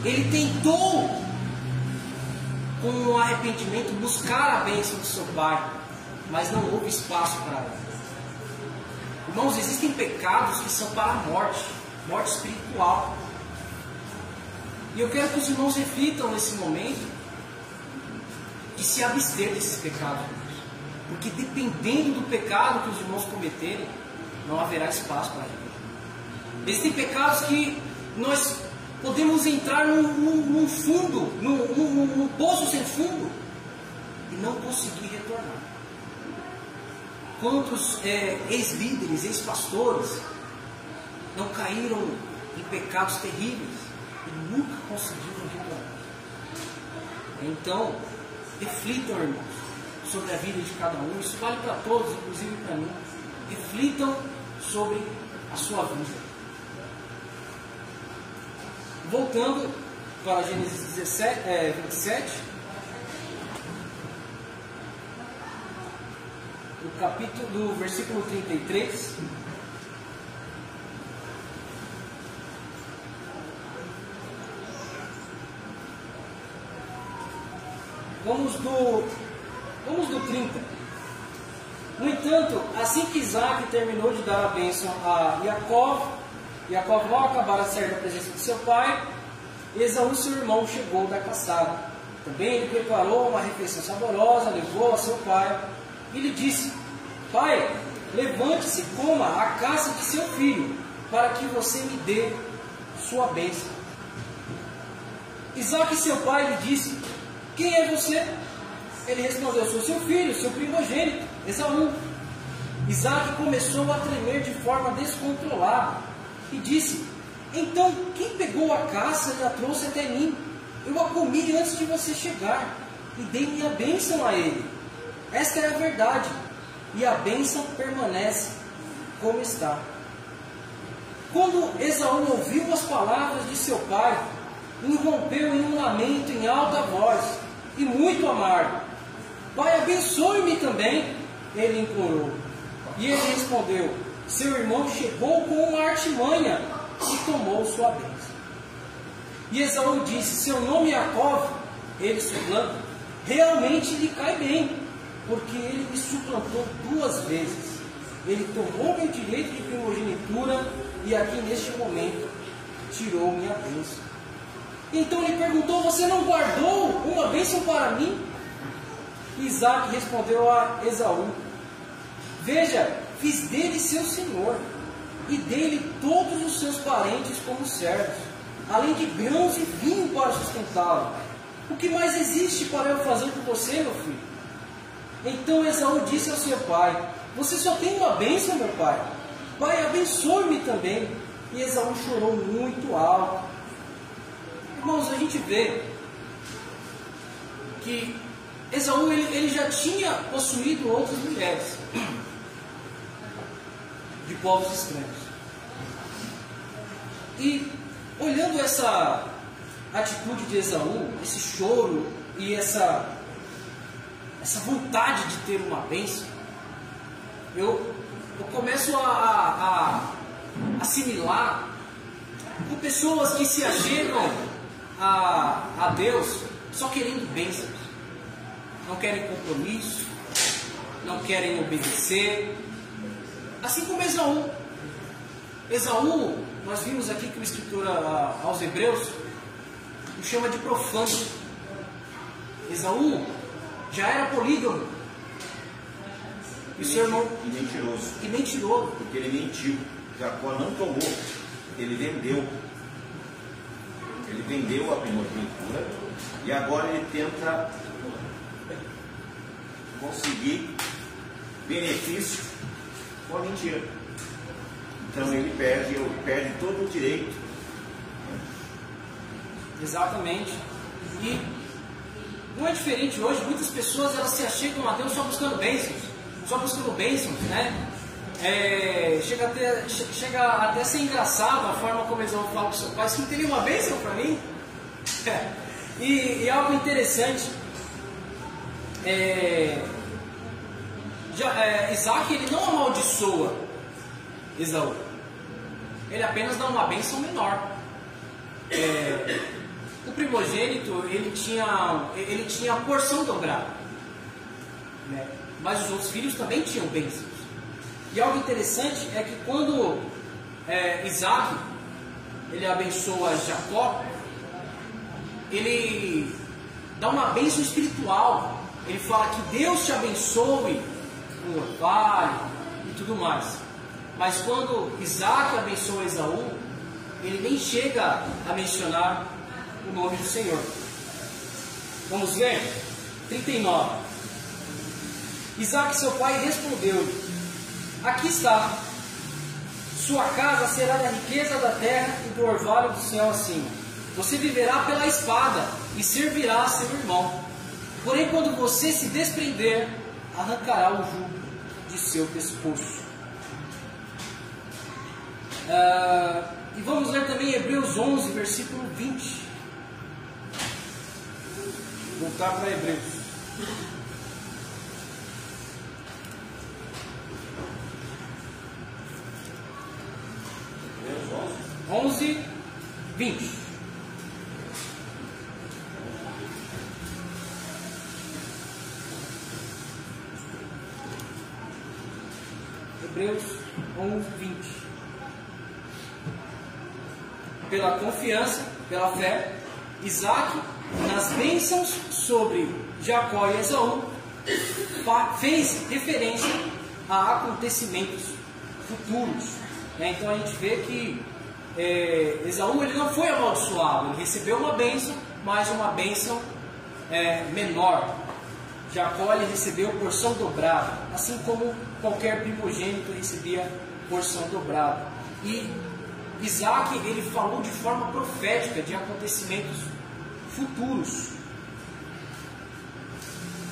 Ele 0.03 0.31
tentou, 0.31 1.24
com 2.85 2.91
um 2.91 3.19
arrependimento, 3.19 3.99
buscar 3.99 4.61
a 4.61 4.65
bênção 4.65 4.99
do 4.99 5.07
seu 5.07 5.25
pai, 5.35 5.59
mas 6.31 6.53
não 6.53 6.63
houve 6.71 6.89
espaço 6.89 7.39
para 7.39 7.61
ele. 7.61 7.85
Irmãos, 9.29 9.57
existem 9.57 9.91
pecados 9.93 10.61
que 10.61 10.71
são 10.71 10.91
para 10.91 11.13
a 11.13 11.15
morte, 11.15 11.65
morte 12.07 12.31
espiritual. 12.33 13.17
E 14.95 15.01
eu 15.01 15.09
quero 15.09 15.31
que 15.31 15.39
os 15.39 15.49
irmãos 15.49 15.77
reflitam 15.77 16.31
nesse 16.31 16.57
momento 16.57 17.11
de 18.77 18.85
se 18.85 19.03
abster 19.03 19.55
desses 19.55 19.81
pecados. 19.81 20.27
Porque 21.09 21.31
dependendo 21.31 22.21
do 22.21 22.29
pecado 22.29 22.83
que 22.83 22.91
os 22.91 23.01
irmãos 23.01 23.25
cometerem, 23.25 23.89
não 24.47 24.61
haverá 24.61 24.91
espaço 24.91 25.31
para 25.31 25.45
ele. 25.45 25.65
Existem 26.67 26.93
pecados 26.93 27.47
que 27.47 27.83
nós 28.19 28.59
podemos 29.05 29.47
entrar 29.47 29.87
num, 29.87 30.03
num, 30.03 30.37
num 30.37 30.69
fundo, 30.69 31.21
num, 31.43 31.57
num, 31.75 32.07
num 32.07 32.29
poço 32.29 32.71
sem 32.71 32.83
fundo, 32.85 33.31
e 34.33 34.35
não 34.37 34.55
conseguir 34.55 35.07
retornar. 35.07 35.63
Quantos 37.41 38.03
é, 38.05 38.41
ex-líderes, 38.49 39.25
ex-pastores 39.25 40.21
não 41.37 41.49
caíram 41.49 41.99
em 42.57 42.63
pecados 42.71 43.17
terríveis 43.17 43.79
e 44.27 44.57
nunca 44.57 44.75
conseguiram 44.89 45.47
retornar? 45.53 45.95
Então, 47.43 47.95
reflitam, 48.61 49.19
irmãos, 49.19 49.45
sobre 50.11 50.33
a 50.33 50.37
vida 50.37 50.63
de 50.63 50.71
cada 50.79 50.97
um. 50.97 51.21
Isso 51.21 51.37
vale 51.37 51.57
para 51.59 51.75
todos, 51.85 52.13
inclusive 52.13 52.57
para 52.65 52.77
mim. 52.77 52.89
Reflitam 53.51 54.17
sobre 54.61 55.03
a 55.53 55.57
sua 55.57 55.83
vida. 55.83 56.34
Voltando 59.11 59.71
para 60.25 60.43
Gênesis 60.43 60.95
17, 60.97 61.41
é, 61.49 61.75
27, 61.83 62.33
o 66.85 66.99
capítulo, 66.99 67.47
do 67.49 67.75
versículo 67.79 68.23
33. 68.23 69.17
Vamos 78.25 78.55
do, 78.55 79.09
vamos 79.87 80.09
do 80.09 80.27
30. 80.27 80.61
No 81.99 82.09
entanto, 82.09 82.61
assim 82.81 83.05
que 83.07 83.19
Isaac 83.19 83.67
terminou 83.71 84.13
de 84.15 84.23
dar 84.23 84.47
a 84.47 84.49
bênção 84.49 84.91
a 85.05 85.41
Jacó, 85.45 86.14
Jacó 86.71 87.05
não 87.05 87.25
acabara 87.25 87.65
de 87.65 87.71
sair 87.71 87.91
da 87.91 87.97
presença 87.97 88.31
de 88.31 88.39
seu 88.39 88.57
pai, 88.61 89.07
Esaú, 89.77 90.15
seu 90.15 90.33
irmão, 90.33 90.67
chegou 90.67 91.07
da 91.09 91.19
caçada. 91.19 91.77
Também 92.25 92.55
ele 92.55 92.69
preparou 92.69 93.29
uma 93.29 93.41
refeição 93.41 93.83
saborosa, 93.83 94.51
levou 94.51 94.95
a 94.95 94.97
seu 94.97 95.17
pai 95.19 95.61
e 96.15 96.21
lhe 96.21 96.31
disse: 96.31 96.73
Pai, 97.33 97.77
levante-se 98.15 98.83
e 98.83 98.85
coma 98.97 99.27
a 99.27 99.47
caça 99.59 99.91
de 99.91 100.05
seu 100.05 100.23
filho, 100.35 100.79
para 101.11 101.31
que 101.31 101.45
você 101.47 101.79
me 101.81 101.97
dê 101.99 102.33
sua 103.11 103.27
bênção. 103.29 103.69
Isaac, 105.57 105.97
seu 105.97 106.17
pai, 106.19 106.51
lhe 106.51 106.57
disse: 106.69 106.97
Quem 107.57 107.75
é 107.75 107.89
você? 107.89 108.25
Ele 109.09 109.23
respondeu: 109.23 109.67
Sou 109.67 109.83
seu 109.83 110.01
filho, 110.03 110.35
seu 110.35 110.51
primogênito, 110.53 111.27
Esaú. 111.47 111.93
Isaac 112.89 113.35
começou 113.35 113.93
a 113.93 113.99
tremer 113.99 114.43
de 114.43 114.55
forma 114.63 114.93
descontrolada 114.93 116.14
e 116.53 116.59
disse: 116.59 117.05
Então, 117.53 117.95
quem 118.15 118.31
pegou 118.31 118.73
a 118.73 118.87
caça 118.87 119.35
e 119.39 119.43
a 119.45 119.51
trouxe 119.51 119.87
até 119.87 120.09
mim? 120.09 120.35
Eu 120.87 121.01
a 121.01 121.09
comi 121.11 121.57
antes 121.57 121.79
de 121.79 121.85
você 121.85 122.15
chegar 122.15 122.77
e 123.19 123.23
dei 123.23 123.47
minha 123.47 123.71
bênção 123.71 124.27
a 124.27 124.35
ele. 124.35 124.65
Esta 125.33 125.61
é 125.61 125.75
a 125.75 125.79
verdade, 125.79 126.29
e 126.95 127.05
a 127.05 127.15
bênção 127.15 127.65
permanece 127.77 128.51
como 129.21 129.41
está. 129.41 129.79
Quando 131.33 131.81
Esaú 131.81 132.31
ouviu 132.31 132.73
as 132.73 132.83
palavras 132.83 133.49
de 133.49 133.57
seu 133.57 133.79
pai, 133.91 134.17
irrompeu 134.85 135.55
em 135.55 135.63
um 135.63 135.81
lamento 135.81 136.31
em 136.31 136.47
alta 136.47 136.83
voz 136.83 137.39
e 137.77 137.85
muito 137.85 138.29
amargo. 138.29 138.81
Pai, 139.57 139.81
abençoe-me 139.81 140.57
também, 140.57 141.17
ele 141.57 141.81
implorou. 141.81 142.31
E 142.99 143.07
ele 143.07 143.35
respondeu: 143.35 143.93
Seu 144.27 144.57
irmão 144.59 144.89
chegou 144.91 145.43
com 145.43 145.55
uma 145.55 145.91
artimanha 145.91 146.61
e 147.01 147.17
tomou 147.31 147.65
sua 147.65 147.91
bênção. 147.91 148.35
E 149.53 149.63
Esaú 149.63 150.05
disse: 150.05 150.37
Seu 150.37 150.61
nome 150.61 150.91
é 150.91 150.95
Jacó, 150.95 151.51
ele 152.01 152.21
suplanta, 152.21 152.77
realmente 153.27 153.95
lhe 153.95 154.09
cai 154.09 154.37
bem, 154.37 154.71
porque 155.29 155.57
ele 155.57 155.87
me 155.91 155.97
suplantou 155.97 156.67
duas 156.91 157.21
vezes. 157.25 157.75
Ele 158.27 158.49
tomou 158.55 158.97
meu 158.97 159.09
direito 159.09 159.53
de 159.53 159.63
primogenitura 159.63 160.67
e 161.05 161.15
aqui 161.15 161.37
neste 161.43 161.73
momento 161.73 162.29
tirou 162.91 163.33
minha 163.33 163.55
bênção. 163.55 164.03
Então 164.93 165.23
ele 165.23 165.37
perguntou: 165.37 165.83
Você 165.83 166.07
não 166.07 166.25
guardou 166.25 166.89
uma 167.05 167.29
bênção 167.29 167.61
para 167.61 167.91
mim? 167.93 168.19
Isaac 169.39 169.91
respondeu 169.91 170.51
a 170.51 170.81
Esaú: 170.87 171.29
Veja, 172.43 173.04
fiz 173.21 173.49
dele 173.49 173.79
seu 173.79 174.05
senhor, 174.05 174.57
e 175.29 175.37
dele 175.39 175.91
todos 176.01 176.45
os 176.45 176.61
seus 176.61 176.77
parentes 176.79 177.39
como 177.47 177.67
servos, 177.67 178.17
além 178.69 178.95
de 178.95 179.07
grãos 179.07 179.57
e 179.57 179.65
vinho 179.83 180.09
para 180.09 180.33
sustentá-lo. 180.33 181.15
O 181.71 181.77
que 181.77 181.89
mais 181.89 182.17
existe 182.21 182.67
para 182.67 182.91
eu 182.91 182.99
fazer 183.05 183.27
por 183.31 183.55
você, 183.55 183.83
meu 183.83 183.95
filho? 183.95 184.19
Então 185.25 185.65
Esaú 185.65 186.01
disse 186.01 186.31
ao 186.31 186.37
seu 186.37 186.59
pai: 186.61 187.11
Você 187.37 187.57
só 187.57 187.75
tem 187.77 187.97
uma 187.97 188.11
bênção, 188.17 188.57
meu 188.57 188.69
pai. 188.69 189.01
Pai, 189.59 189.87
abençoe-me 189.87 190.61
também. 190.61 191.09
E 191.55 191.63
Esaú 191.63 191.95
chorou 192.05 192.37
muito 192.37 192.95
alto. 192.95 193.45
Irmãos, 194.79 195.11
a 195.11 195.17
gente 195.17 195.39
vê 195.39 195.83
que 197.83 198.15
Esaú 198.71 199.11
ele, 199.11 199.23
ele 199.35 199.49
já 199.49 199.71
tinha 199.71 200.13
possuído 200.31 200.91
outras 200.91 201.19
mulheres 201.21 201.79
de 204.27 204.35
povos 204.37 204.73
estranhos. 204.73 205.25
E 207.39 207.71
olhando 208.19 208.61
essa 208.61 209.27
atitude 209.93 210.45
de 210.45 210.59
Esaú, 210.59 211.11
esse 211.23 211.39
choro 211.41 212.07
e 212.39 212.55
essa, 212.55 213.09
essa 214.43 214.61
vontade 214.61 215.27
de 215.29 215.37
ter 215.39 215.57
uma 215.67 215.81
bênção, 215.83 216.27
eu, 217.57 217.95
eu 218.39 218.45
começo 218.47 218.97
a, 218.97 219.01
a, 219.01 220.11
a 220.79 220.83
assimilar 220.83 221.69
com 222.69 222.77
pessoas 222.77 223.35
que 223.35 223.45
se 223.45 223.65
achegam 223.65 224.31
a, 225.01 225.69
a 225.79 225.89
Deus 225.97 226.45
só 226.73 226.89
querendo 226.89 227.33
bênçãos. 227.33 227.71
Não 228.89 228.97
querem 228.97 229.29
compromisso, 229.29 230.07
não 231.05 231.21
querem 231.21 231.61
obedecer. 231.61 232.64
Assim 233.65 233.87
como 233.87 234.03
Esaú. 234.03 234.51
Esaú, 235.71 236.39
nós 236.67 236.83
vimos 236.83 237.09
aqui 237.09 237.29
que 237.29 237.39
o 237.39 237.43
escritor 237.43 237.87
aos 238.43 238.61
Hebreus 238.61 239.09
o 240.19 240.23
chama 240.23 240.51
de 240.51 240.59
profano. 240.59 241.27
Esaú 242.71 243.27
já 243.91 244.07
era 244.07 244.27
polígamo. 244.27 244.87
E, 246.79 246.85
seu 246.85 247.05
irmão. 247.05 247.27
E 247.43 247.49
mentiroso. 247.49 248.11
E 248.23 248.29
mentiroso. 248.29 248.93
Porque 248.99 249.17
ele 249.17 249.41
mentiu. 249.41 249.79
Jacó 250.21 250.53
não 250.59 250.71
tomou, 250.75 251.13
ele 251.79 251.97
vendeu. 251.97 252.47
Ele 254.29 254.43
vendeu 254.47 254.93
a 254.93 255.01
primogenitura 255.01 255.87
e 256.45 256.53
agora 256.53 256.89
ele 256.89 257.07
tenta 257.11 257.71
conseguir 260.01 260.77
benefício 261.67 262.54
com 263.29 263.39
a 263.39 263.41
mentira. 263.41 263.83
Então 265.11 265.33
ele 265.33 265.55
perde, 265.57 265.95
perde 266.25 266.53
todo 266.59 266.85
o 266.85 266.89
direito. 266.89 267.33
Exatamente. 269.83 270.53
E 271.23 271.41
não 272.57 272.67
é 272.67 272.73
diferente 272.73 273.21
hoje, 273.21 273.43
muitas 273.45 273.69
pessoas 273.69 274.17
elas 274.17 274.31
se 274.31 274.45
achegam 274.45 274.89
a 274.89 274.93
Deus 274.93 275.13
só 275.13 275.23
buscando 275.23 275.57
bênçãos, 275.57 276.03
só 276.47 276.59
buscando 276.59 276.93
bênçãos, 276.97 277.39
né? 277.43 277.91
É, 278.43 279.21
chega, 279.23 279.47
até, 279.47 279.89
chega 279.89 280.43
até 280.43 280.81
a 280.81 280.85
ser 280.85 280.99
engraçado 280.99 281.67
a 281.67 281.75
forma 281.75 282.03
como 282.05 282.21
eles 282.21 282.33
vão 282.33 282.45
falar 282.49 282.67
com 282.67 282.73
seu 282.73 282.91
pai. 282.91 283.09
Você 283.09 283.23
não 283.23 283.29
teria 283.29 283.47
uma 283.47 283.61
bênção 283.61 283.97
para 283.99 284.15
mim? 284.15 284.39
e, 286.01 286.43
e, 286.43 286.51
algo 286.51 286.75
interessante. 286.75 287.49
É, 289.05 289.79
é, 291.43 291.93
Isaac 291.93 292.33
ele 292.33 292.51
não 292.51 292.63
amaldiçoa 292.65 293.55
Esaú. 294.59 294.95
Ele 296.11 296.23
apenas 296.23 296.57
dá 296.57 296.67
uma 296.67 296.87
bênção 296.87 297.21
menor. 297.21 297.73
É, 298.71 299.41
o 300.07 300.13
primogênito 300.13 301.05
ele 301.11 301.31
tinha, 301.33 302.11
ele 302.15 302.45
tinha 302.45 302.75
a 302.75 302.77
porção 302.77 303.25
dobrada. 303.25 303.67
Né? 305.11 305.27
Mas 305.61 305.85
os 305.85 305.91
outros 305.91 306.11
filhos 306.11 306.35
também 306.35 306.63
tinham 306.63 306.87
bênçãos. 306.89 307.35
E 308.15 308.21
algo 308.21 308.39
interessante 308.39 309.09
é 309.17 309.23
que 309.23 309.37
quando 309.45 309.99
é, 310.69 311.05
Isaac 311.07 311.57
ele 312.53 312.67
abençoa 312.67 313.37
Jacó, 313.37 314.05
ele 315.51 316.33
dá 317.01 317.09
uma 317.09 317.31
bênção 317.31 317.63
espiritual. 317.63 318.61
Ele 318.87 318.99
fala 318.99 319.29
que 319.31 319.59
Deus 319.59 319.85
te 319.85 319.93
abençoe 319.93 320.81
com 321.45 321.59
orvalho 321.59 322.41
e 322.89 322.95
tudo 322.95 323.15
mais. 323.17 323.59
Mas 324.19 324.39
quando 324.43 324.97
Isaac 325.01 325.57
abençoa 325.59 326.05
Esaú, 326.05 326.53
ele 327.23 327.49
nem 327.49 327.59
chega 327.59 328.23
a 328.49 328.53
mencionar 328.53 329.27
o 329.89 329.93
nome 329.93 330.17
do 330.17 330.25
Senhor. 330.25 330.61
Vamos 332.11 332.37
ver? 332.37 332.61
39. 333.29 334.05
Isaac, 335.59 335.97
seu 335.97 336.13
pai, 336.13 336.45
respondeu-lhe: 336.45 337.25
Aqui 338.03 338.29
está. 338.29 338.79
Sua 339.97 340.25
casa 340.31 340.67
será 340.67 340.99
da 340.99 341.09
riqueza 341.09 341.57
da 341.59 341.71
terra 341.71 342.19
e 342.27 342.29
do 342.35 342.45
orvalho 342.45 342.93
do 342.93 343.01
céu 343.01 343.31
acima. 343.31 343.65
Você 344.17 344.37
viverá 344.37 344.81
pela 344.81 345.07
espada 345.07 345.67
e 345.97 346.03
servirá 346.03 346.63
a 346.63 346.69
seu 346.69 346.89
irmão. 346.99 347.43
Porém, 348.05 348.29
quando 348.29 348.55
você 348.55 348.93
se 348.93 349.07
desprender, 349.07 349.89
arrancará 350.37 350.93
o 350.93 350.97
jugo 350.99 351.34
de 351.95 352.01
seu 352.01 352.27
pescoço. 352.27 353.03
Ah, 355.69 356.53
e 356.77 356.81
vamos 356.83 357.11
ler 357.11 357.27
também 357.27 357.55
Hebreus 357.55 357.97
11, 357.97 358.33
versículo 358.33 358.83
20. 358.97 359.43
Voltar 362.21 362.53
para 362.57 362.71
Hebreus. 362.71 362.99
Hebreus 371.01 371.33
11, 371.89 372.35
11 372.37 372.45
20. 373.17 373.54
Isaac, 390.05 390.61
nas 391.09 391.33
bênçãos 391.33 391.89
sobre 392.11 392.69
Jacó 393.03 393.49
e 393.49 393.59
Esaú, 393.59 394.05
fez 395.41 395.89
referência 395.89 396.51
a 397.09 397.37
acontecimentos 397.37 398.35
futuros. 398.87 399.45
Né? 399.99 400.11
Então 400.11 400.31
a 400.31 400.37
gente 400.37 400.55
vê 400.57 400.77
que 400.77 401.23
é, 401.77 402.43
Esaú 402.47 402.83
ele 402.83 402.93
não 402.95 403.09
foi 403.09 403.29
amaldiçoado, 403.29 404.11
ele 404.11 404.19
recebeu 404.19 404.59
uma 404.59 404.75
bênção, 404.75 405.15
mas 405.45 405.69
uma 405.71 405.89
bênção 405.89 406.41
é, 407.11 407.45
menor. 407.53 408.17
Jacó 408.93 409.33
ele 409.35 409.47
recebeu 409.47 409.91
porção 409.95 410.35
dobrada, 410.35 410.93
assim 411.13 411.37
como 411.39 411.75
qualquer 412.01 412.43
primogênito 412.43 413.11
recebia 413.13 413.69
porção 414.09 414.43
dobrada. 414.51 415.07
E 415.43 415.69
Isaac 416.41 416.95
ele 416.97 417.23
falou 417.33 417.61
de 417.61 417.71
forma 417.71 418.13
profética 418.13 418.83
de 418.83 418.95
acontecimentos 418.95 419.94
futuros. 420.57 421.31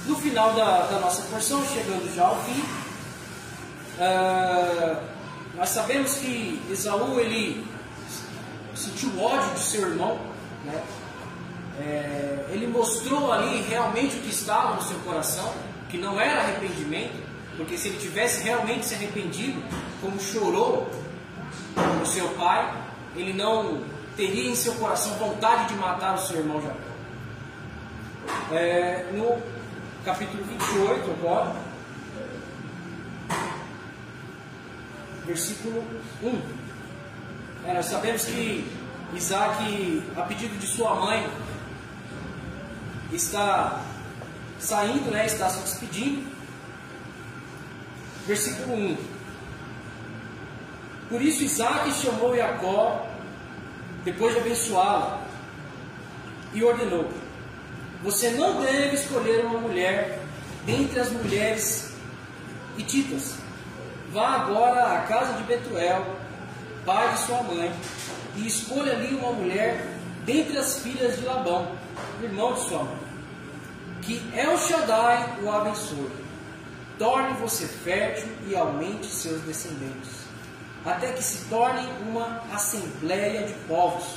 No 0.07 0.17
final 0.17 0.53
da, 0.55 0.87
da 0.87 0.99
nossa 1.01 1.23
porção, 1.23 1.65
chegando 1.67 2.13
já 2.15 2.27
ao 2.27 2.43
fim, 2.43 2.61
uh, 3.99 4.97
nós 5.57 5.69
sabemos 5.69 6.15
que 6.15 6.61
Esaú 6.71 7.21
ele 7.21 7.65
sentiu 8.75 9.21
ódio 9.21 9.51
do 9.51 9.59
seu 9.59 9.89
irmão, 9.89 10.19
né? 10.65 10.83
É, 11.79 12.47
ele 12.51 12.67
mostrou 12.67 13.33
ali 13.33 13.63
realmente 13.63 14.17
o 14.17 14.21
que 14.21 14.31
estava 14.31 14.75
no 14.75 14.83
seu 14.83 14.99
coração, 15.01 15.53
que 15.89 15.97
não 15.97 16.21
era 16.21 16.43
arrependimento, 16.43 17.15
porque 17.57 17.79
se 17.79 17.89
ele 17.89 17.99
tivesse 17.99 18.45
realmente 18.45 18.87
se 18.87 18.95
arrependido, 18.95 19.63
como 20.01 20.21
chorou 20.21 20.91
o 22.03 22.07
seu 22.07 22.29
pai, 22.31 22.73
ele 23.17 23.33
não 23.33 23.81
teria 24.17 24.51
em 24.51 24.55
seu 24.55 24.75
coração 24.75 25.15
vontade 25.15 25.69
de 25.69 25.75
matar 25.75 26.15
o 26.15 26.19
seu 26.19 26.39
irmão 26.39 26.61
Jacó. 26.61 26.93
É, 28.53 29.11
no 29.13 29.43
capítulo 30.05 30.45
28 30.45 31.11
agora, 31.11 31.55
versículo 35.25 35.85
1. 36.23 36.43
É, 37.65 37.75
nós 37.75 37.87
sabemos 37.87 38.25
que 38.25 38.67
Isaac, 39.15 40.03
a 40.17 40.23
pedido 40.23 40.59
de 40.59 40.67
sua 40.67 40.95
mãe, 40.95 41.31
está 43.13 43.81
saindo, 44.59 45.11
né, 45.11 45.27
está 45.27 45.49
se 45.49 45.61
despedindo. 45.61 46.31
Versículo 48.27 48.75
1. 48.75 48.97
Por 51.09 51.21
isso 51.21 51.43
Isaac 51.43 51.93
chamou 51.93 52.37
Jacó, 52.37 53.07
depois 54.05 54.35
de 54.35 54.41
abençoá-lo, 54.41 55.21
e 56.55 56.63
ordenou: 56.63 57.09
Você 58.03 58.31
não 58.31 58.61
deve 58.61 58.97
escolher 58.97 59.45
uma 59.45 59.59
mulher 59.59 60.19
dentre 60.65 61.01
as 61.01 61.11
mulheres 61.11 61.93
hititas. 62.77 63.35
Vá 64.13 64.29
agora 64.43 64.99
à 64.99 65.03
casa 65.03 65.35
de 65.35 65.43
Betuel, 65.45 66.05
pai 66.85 67.13
de 67.15 67.21
sua 67.21 67.43
mãe, 67.43 67.73
e 68.37 68.47
escolha 68.47 68.93
ali 68.93 69.15
uma 69.15 69.33
mulher 69.33 69.87
dentre 70.25 70.59
as 70.59 70.81
filhas 70.81 71.19
de 71.19 71.25
Labão, 71.25 71.73
irmão 72.23 72.53
de 72.53 72.61
sua 72.61 72.85
mãe. 72.85 73.03
Que 74.03 74.21
El 74.35 74.59
Shaddai 74.59 75.39
o 75.43 75.51
abençoe. 75.51 76.11
Torne 76.99 77.35
você 77.35 77.67
fértil 77.67 78.29
e 78.47 78.55
aumente 78.55 79.07
seus 79.07 79.41
descendentes, 79.43 80.22
até 80.85 81.13
que 81.13 81.23
se 81.23 81.45
torne 81.45 81.87
uma 82.09 82.43
assembleia 82.53 83.47
de 83.47 83.55
povos, 83.69 84.17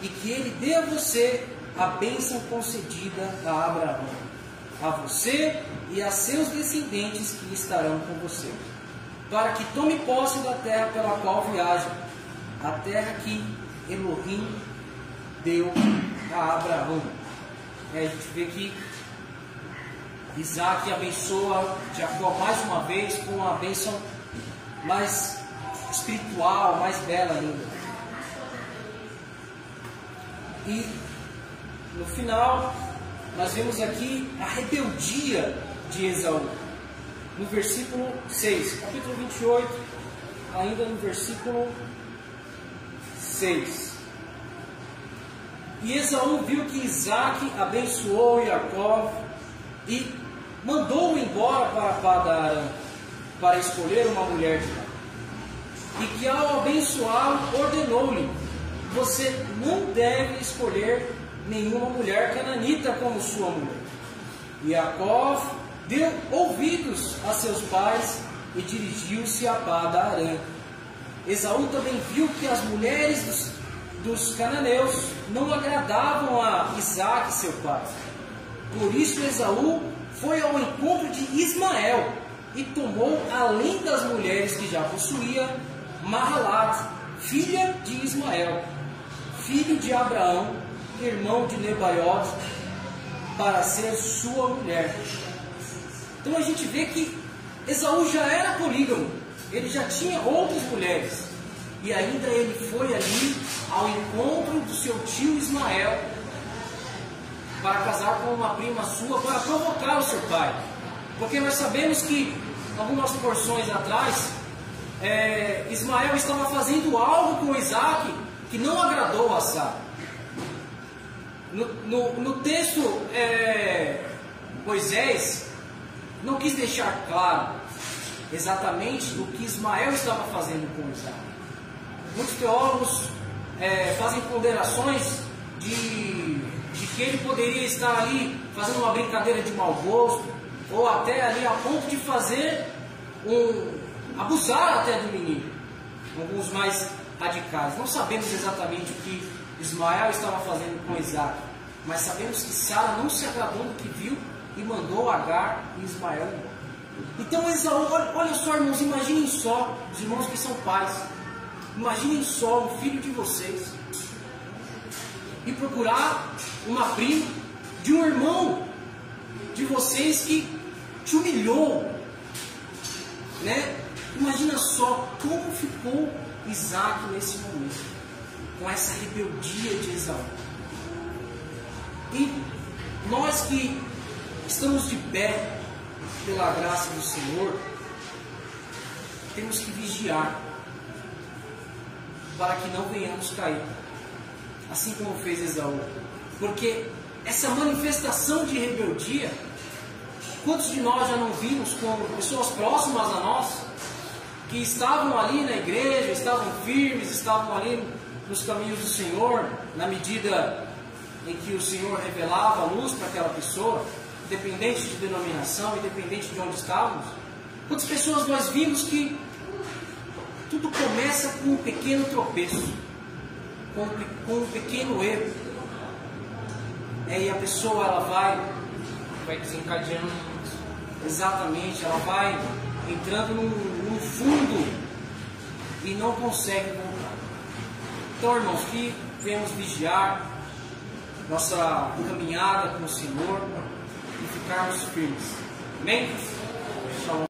e 0.00 0.08
que 0.08 0.30
ele 0.30 0.50
dê 0.60 0.74
a 0.74 0.80
você 0.82 1.46
a 1.78 1.86
bênção 1.86 2.40
concedida 2.50 3.22
a 3.46 3.66
Abraão, 3.66 4.04
a 4.82 4.90
você 4.90 5.62
e 5.90 6.02
a 6.02 6.10
seus 6.10 6.48
descendentes 6.48 7.36
que 7.38 7.54
estarão 7.54 8.00
com 8.00 8.14
você 8.14 8.50
para 9.32 9.52
que 9.52 9.64
tome 9.72 9.98
posse 10.00 10.40
da 10.40 10.52
terra 10.56 10.90
pela 10.92 11.18
qual 11.20 11.42
viaja, 11.50 11.90
a 12.62 12.70
terra 12.72 13.14
que 13.24 13.42
Elohim 13.88 14.46
deu 15.42 15.72
a 16.30 16.56
Abraão. 16.56 17.00
É, 17.94 18.00
a 18.00 18.02
gente 18.02 18.28
vê 18.34 18.44
que 18.44 18.74
Isaac 20.36 20.92
abençoa 20.92 21.78
Jacó 21.96 22.36
mais 22.38 22.62
uma 22.64 22.82
vez 22.82 23.16
com 23.24 23.32
uma 23.32 23.54
bênção 23.54 23.98
mais 24.84 25.41
espiritual, 25.92 26.78
mais 26.78 26.96
bela 27.00 27.34
ainda. 27.34 27.64
E 30.66 30.86
no 31.96 32.04
final, 32.06 32.74
nós 33.36 33.52
vemos 33.52 33.80
aqui 33.80 34.30
a 34.40 34.44
rebeldia 34.46 35.56
de 35.90 36.06
Esaú 36.06 36.48
no 37.38 37.46
versículo 37.46 38.12
6, 38.28 38.80
capítulo 38.80 39.14
28, 39.14 39.68
ainda 40.54 40.84
no 40.84 40.96
versículo 40.96 41.68
6. 43.20 43.92
E 45.82 45.94
Esaú 45.94 46.42
viu 46.42 46.64
que 46.66 46.84
Isaac 46.84 47.50
abençoou 47.58 48.46
Jacó 48.46 49.12
e 49.88 50.14
mandou-o 50.64 51.18
embora 51.18 51.70
para 51.70 51.92
Padarã 51.94 52.68
para 53.40 53.58
escolher 53.58 54.06
uma 54.06 54.22
mulher 54.26 54.60
de 54.60 54.66
lá. 54.66 54.81
E 56.00 56.06
que 56.18 56.28
ao 56.28 56.60
abençoá-lo 56.60 57.60
ordenou-lhe: 57.60 58.28
Você 58.94 59.30
não 59.64 59.92
deve 59.92 60.40
escolher 60.40 61.14
nenhuma 61.48 61.90
mulher 61.90 62.34
cananita 62.34 62.92
como 62.92 63.20
sua 63.20 63.50
mulher. 63.50 63.82
E 64.64 64.70
Jacó 64.70 65.42
deu 65.88 66.12
ouvidos 66.30 67.16
a 67.28 67.32
seus 67.32 67.60
pais 67.62 68.20
e 68.54 68.62
dirigiu-se 68.62 69.46
a 69.46 69.54
Padarã. 69.54 70.36
Esaú 71.26 71.68
também 71.68 72.00
viu 72.12 72.28
que 72.40 72.46
as 72.46 72.62
mulheres 72.64 73.22
dos, 73.24 73.50
dos 74.04 74.34
cananeus 74.34 75.06
não 75.30 75.52
agradavam 75.52 76.40
a 76.40 76.74
Isaac, 76.78 77.32
seu 77.32 77.52
pai. 77.64 77.82
Por 78.78 78.94
isso 78.94 79.22
Esaú 79.24 79.82
foi 80.14 80.40
ao 80.40 80.58
encontro 80.58 81.08
de 81.08 81.42
Ismael 81.42 82.12
e 82.54 82.64
tomou, 82.64 83.20
além 83.30 83.78
das 83.78 84.04
mulheres 84.04 84.56
que 84.56 84.68
já 84.68 84.82
possuía, 84.82 85.48
Mahalat, 86.02 86.88
filha 87.20 87.74
de 87.84 88.04
Ismael, 88.04 88.64
filho 89.44 89.78
de 89.78 89.92
Abraão, 89.92 90.54
irmão 91.00 91.46
de 91.46 91.56
Nebaiote, 91.56 92.30
para 93.36 93.62
ser 93.62 93.94
sua 93.94 94.48
mulher. 94.48 94.94
Então 96.20 96.36
a 96.36 96.42
gente 96.42 96.64
vê 96.66 96.86
que 96.86 97.18
Esaú 97.66 98.10
já 98.12 98.22
era 98.22 98.58
polígamo, 98.58 99.10
ele 99.52 99.68
já 99.68 99.84
tinha 99.84 100.20
outras 100.20 100.62
mulheres. 100.64 101.24
E 101.82 101.92
ainda 101.92 102.28
ele 102.28 102.54
foi 102.70 102.94
ali 102.94 103.36
ao 103.70 103.88
encontro 103.88 104.60
do 104.60 104.74
seu 104.74 104.96
tio 105.00 105.36
Ismael 105.36 105.98
para 107.60 107.80
casar 107.80 108.18
com 108.20 108.34
uma 108.34 108.54
prima 108.54 108.84
sua, 108.84 109.20
para 109.20 109.40
provocar 109.40 109.98
o 109.98 110.02
seu 110.02 110.20
pai. 110.22 110.54
Porque 111.18 111.40
nós 111.40 111.54
sabemos 111.54 112.02
que 112.02 112.36
algumas 112.78 113.10
porções 113.12 113.68
atrás, 113.68 114.30
é, 115.02 115.66
Ismael 115.70 116.14
estava 116.14 116.46
fazendo 116.46 116.96
algo 116.96 117.46
com 117.46 117.56
Isaac 117.56 118.12
que 118.50 118.58
não 118.58 118.80
agradou 118.80 119.34
a 119.34 119.40
Sá. 119.40 119.74
No, 121.52 121.66
no, 121.86 122.12
no 122.20 122.34
texto, 122.40 122.80
é, 123.12 124.04
Moisés 124.64 125.46
não 126.22 126.36
quis 126.36 126.54
deixar 126.54 127.04
claro 127.08 127.54
exatamente 128.32 129.18
o 129.18 129.26
que 129.26 129.44
Ismael 129.44 129.92
estava 129.92 130.24
fazendo 130.32 130.66
com 130.76 130.90
Isaac. 130.90 131.16
Muitos 132.16 132.34
teólogos 132.36 133.08
é, 133.60 133.94
fazem 133.98 134.20
ponderações 134.22 135.20
de, 135.58 136.34
de 136.36 136.86
que 136.96 137.02
ele 137.02 137.18
poderia 137.18 137.64
estar 137.64 138.02
ali 138.02 138.40
fazendo 138.54 138.78
uma 138.78 138.92
brincadeira 138.92 139.42
de 139.42 139.52
mau 139.52 139.74
gosto, 139.74 140.24
ou 140.70 140.88
até 140.88 141.22
ali 141.22 141.46
a 141.46 141.50
ponto 141.50 141.86
de 141.88 141.96
fazer 141.96 142.66
um. 143.26 143.81
Abusar 144.18 144.80
até 144.80 145.00
do 145.00 145.12
menino. 145.12 145.50
Alguns 146.18 146.52
mais 146.52 146.90
radicais. 147.18 147.78
Não 147.78 147.86
sabemos 147.86 148.32
exatamente 148.32 148.92
o 148.92 148.94
que 148.96 149.28
Ismael 149.60 150.10
estava 150.10 150.38
fazendo 150.40 150.84
com 150.86 150.96
Isaac, 150.98 151.38
mas 151.86 152.00
sabemos 152.00 152.42
que 152.42 152.52
Sara 152.52 152.96
não 152.96 153.08
se 153.08 153.24
agradou 153.26 153.64
do 153.64 153.74
que 153.76 153.88
viu 153.88 154.16
e 154.56 154.62
mandou 154.62 155.10
Agar 155.10 155.64
e 155.78 155.84
Ismael 155.84 156.26
embora. 156.26 156.52
Então 157.18 157.48
Esaú, 157.48 157.88
olha 157.90 158.34
só 158.34 158.56
irmãos, 158.56 158.80
imaginem 158.80 159.26
só 159.26 159.76
os 159.92 160.00
irmãos 160.00 160.26
que 160.26 160.36
são 160.36 160.54
pais. 160.56 160.94
Imaginem 161.76 162.22
só 162.22 162.66
um 162.66 162.78
filho 162.78 163.00
de 163.00 163.10
vocês 163.10 163.72
e 165.46 165.52
procurar 165.52 166.34
uma 166.66 166.90
prima 166.90 167.26
de 167.82 167.94
um 167.94 168.04
irmão 168.04 168.62
de 169.54 169.64
vocês 169.64 170.24
que 170.24 170.46
te 171.04 171.16
humilhou, 171.16 171.90
né? 173.42 173.81
Imagina 174.16 174.58
só 174.58 175.08
como 175.20 175.52
ficou 175.52 176.12
Isaac 176.46 177.06
nesse 177.12 177.38
momento, 177.38 177.84
com 178.58 178.68
essa 178.70 178.92
rebeldia 179.00 179.74
de 179.76 179.90
Esaú. 179.94 180.24
E 182.12 182.42
nós 183.08 183.42
que 183.42 183.80
estamos 184.46 184.88
de 184.90 184.96
pé 185.10 185.58
pela 186.26 186.52
graça 186.52 186.90
do 186.90 187.02
Senhor, 187.02 187.58
temos 189.34 189.58
que 189.58 189.70
vigiar 189.70 190.40
para 192.36 192.56
que 192.56 192.68
não 192.68 192.88
venhamos 192.88 193.30
cair, 193.30 193.62
assim 194.70 194.92
como 194.94 195.18
fez 195.22 195.40
Esaú. 195.40 195.80
Porque 196.38 196.86
essa 197.24 197.48
manifestação 197.50 198.44
de 198.44 198.58
rebeldia, 198.58 199.32
quantos 200.44 200.70
de 200.70 200.80
nós 200.80 201.08
já 201.08 201.16
não 201.16 201.32
vimos 201.34 201.74
com 201.74 201.96
pessoas 202.16 202.48
próximas 202.48 203.06
a 203.06 203.20
nós, 203.20 203.71
que 204.52 204.58
estavam 204.58 205.18
ali 205.18 205.44
na 205.44 205.56
igreja, 205.56 206.12
estavam 206.12 206.52
firmes, 206.66 207.10
estavam 207.10 207.56
ali 207.56 207.82
nos 208.28 208.42
caminhos 208.42 208.78
do 208.78 208.86
Senhor, 208.86 209.46
na 209.74 209.86
medida 209.86 210.68
em 211.26 211.34
que 211.34 211.54
o 211.54 211.60
Senhor 211.60 211.98
revelava 211.98 212.62
a 212.62 212.64
luz 212.66 212.92
para 212.92 213.06
aquela 213.06 213.30
pessoa, 213.30 213.82
independente 214.26 214.82
de 214.82 214.96
denominação, 214.96 215.74
independente 215.78 216.28
de 216.28 216.38
onde 216.38 216.54
estávamos. 216.54 217.06
Quantas 217.66 217.86
pessoas 217.86 218.28
nós 218.28 218.50
vimos 218.50 218.82
que 218.82 219.18
tudo 220.50 220.70
começa 220.70 221.38
com 221.38 221.52
um 221.52 221.56
pequeno 221.56 222.04
tropeço, 222.04 222.74
com, 223.74 223.88
com 224.26 224.34
um 224.34 224.46
pequeno 224.52 225.02
erro. 225.02 225.32
É, 227.08 227.22
e 227.22 227.30
a 227.30 227.34
pessoa 227.36 227.86
ela 227.86 228.00
vai, 228.00 228.38
vai 229.24 229.38
desencadeando 229.38 230.12
exatamente, 231.06 231.82
ela 231.82 231.96
vai 232.00 232.38
entrando 232.88 233.34
num, 233.34 233.48
num 233.48 233.81
fundo 234.18 234.66
e 235.84 235.94
não 235.94 236.12
consegue 236.12 236.70
voltar. 236.70 237.12
Então, 238.18 238.36
irmãos, 238.36 238.64
que 238.70 238.94
venhamos 239.22 239.50
vigiar 239.52 240.30
nossa 241.28 241.92
caminhada 242.08 242.70
com 242.70 242.84
o 242.84 242.88
Senhor 242.88 243.40
e 244.22 244.38
ficarmos 244.38 244.82
firmes. 244.84 245.34
Amém? 245.80 246.08